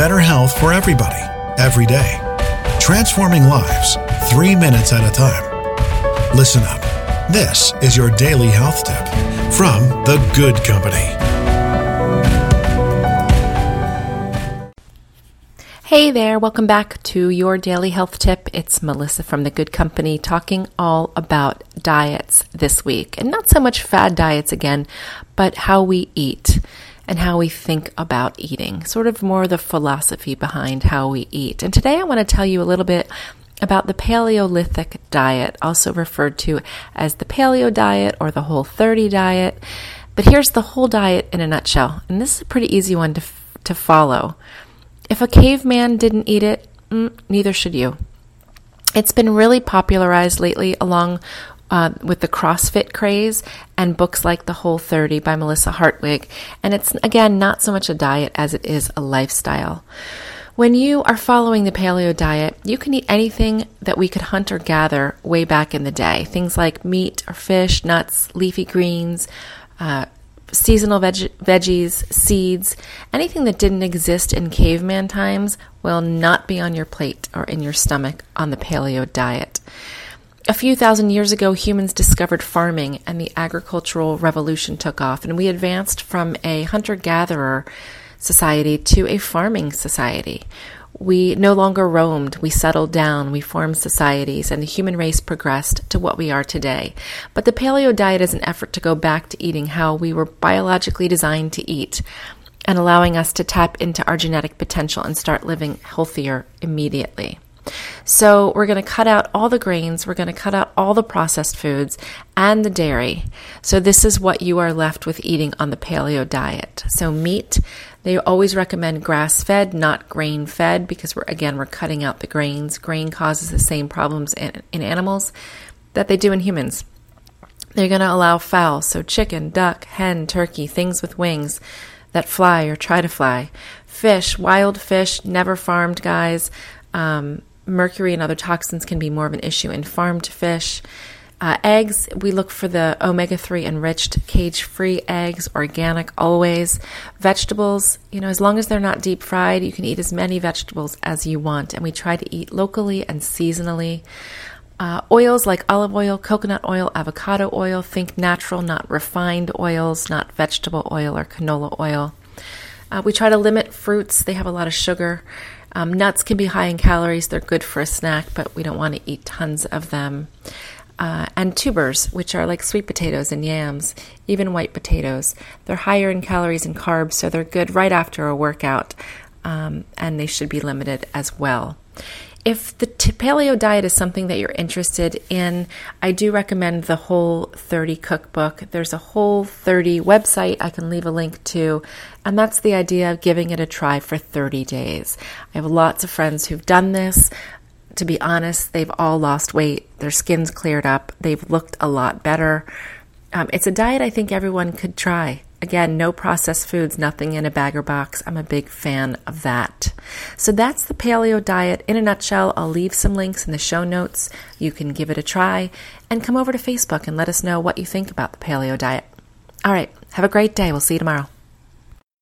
[0.00, 1.20] better health for everybody,
[1.58, 2.18] every day.
[2.80, 3.98] Transforming lives,
[4.30, 5.44] three minutes at a time.
[6.34, 6.80] Listen up.
[7.30, 9.06] This is your daily health tip
[9.52, 11.04] from The Good Company.
[15.84, 18.48] Hey there, welcome back to your daily health tip.
[18.54, 23.20] It's Melissa from The Good Company talking all about diets this week.
[23.20, 24.86] And not so much fad diets again,
[25.36, 26.58] but how we eat
[27.10, 31.60] and how we think about eating, sort of more the philosophy behind how we eat.
[31.60, 33.10] And today I want to tell you a little bit
[33.60, 36.60] about the Paleolithic diet, also referred to
[36.94, 39.60] as the paleo diet or the whole 30 diet.
[40.14, 42.00] But here's the whole diet in a nutshell.
[42.08, 43.22] And this is a pretty easy one to,
[43.64, 44.36] to follow.
[45.10, 47.96] If a caveman didn't eat it, mm, neither should you.
[48.94, 51.18] It's been really popularized lately along
[51.70, 53.42] uh, with the CrossFit craze
[53.76, 56.28] and books like The Whole 30 by Melissa Hartwig.
[56.62, 59.84] And it's, again, not so much a diet as it is a lifestyle.
[60.56, 64.52] When you are following the paleo diet, you can eat anything that we could hunt
[64.52, 66.24] or gather way back in the day.
[66.24, 69.26] Things like meat or fish, nuts, leafy greens,
[69.78, 70.06] uh,
[70.52, 72.76] seasonal veg- veggies, seeds,
[73.12, 77.60] anything that didn't exist in caveman times will not be on your plate or in
[77.60, 79.60] your stomach on the paleo diet.
[80.50, 85.36] A few thousand years ago, humans discovered farming and the agricultural revolution took off, and
[85.36, 87.64] we advanced from a hunter gatherer
[88.18, 90.42] society to a farming society
[90.98, 95.88] we no longer roamed, we settled down, we formed societies, and the human race progressed
[95.88, 96.94] to what we are today.
[97.32, 100.24] But the paleo diet is an effort to go back to eating how we were
[100.24, 102.02] biologically designed to eat
[102.64, 107.38] and allowing us to tap into our genetic potential and start living healthier immediately.
[108.12, 110.94] So, we're going to cut out all the grains, we're going to cut out all
[110.94, 111.96] the processed foods
[112.36, 113.22] and the dairy.
[113.62, 116.82] So, this is what you are left with eating on the paleo diet.
[116.88, 117.60] So, meat,
[118.02, 122.26] they always recommend grass fed, not grain fed, because we're again we're cutting out the
[122.26, 122.78] grains.
[122.78, 125.32] Grain causes the same problems in, in animals
[125.94, 126.84] that they do in humans.
[127.76, 131.60] They're going to allow fowl, so chicken, duck, hen, turkey, things with wings
[132.10, 133.52] that fly or try to fly.
[133.86, 136.50] Fish, wild fish, never farmed guys.
[136.92, 140.82] Um, mercury and other toxins can be more of an issue in farmed fish.
[141.40, 146.78] Uh, eggs, we look for the omega 3 enriched, cage free eggs, organic always.
[147.18, 150.38] Vegetables, you know, as long as they're not deep fried, you can eat as many
[150.38, 151.72] vegetables as you want.
[151.72, 154.02] And we try to eat locally and seasonally.
[154.78, 160.32] Uh, oils like olive oil, coconut oil, avocado oil, think natural, not refined oils, not
[160.32, 162.14] vegetable oil or canola oil.
[162.90, 165.22] Uh, we try to limit fruits, they have a lot of sugar.
[165.72, 168.78] Um, nuts can be high in calories, they're good for a snack, but we don't
[168.78, 170.28] want to eat tons of them
[171.00, 173.94] uh, and tubers, which are like sweet potatoes and yams,
[174.28, 175.34] even white potatoes.
[175.64, 178.94] They're higher in calories and carbs, so they're good right after a workout,
[179.42, 181.78] um, and they should be limited as well.
[182.44, 185.66] If the t- paleo diet is something that you're interested in,
[186.00, 188.64] I do recommend the Whole 30 cookbook.
[188.70, 191.82] There's a Whole 30 website I can leave a link to,
[192.24, 195.18] and that's the idea of giving it a try for 30 days.
[195.54, 197.30] I have lots of friends who've done this
[197.96, 199.86] to be honest, they've all lost weight.
[199.98, 201.12] Their skin's cleared up.
[201.20, 202.64] They've looked a lot better.
[203.32, 205.42] Um, it's a diet I think everyone could try.
[205.62, 208.22] Again, no processed foods, nothing in a bag or box.
[208.26, 209.92] I'm a big fan of that.
[210.36, 212.54] So that's the paleo diet in a nutshell.
[212.56, 214.30] I'll leave some links in the show notes.
[214.58, 215.70] You can give it a try
[216.08, 218.78] and come over to Facebook and let us know what you think about the paleo
[218.78, 219.04] diet.
[219.64, 220.72] All right, have a great day.
[220.72, 221.28] We'll see you tomorrow.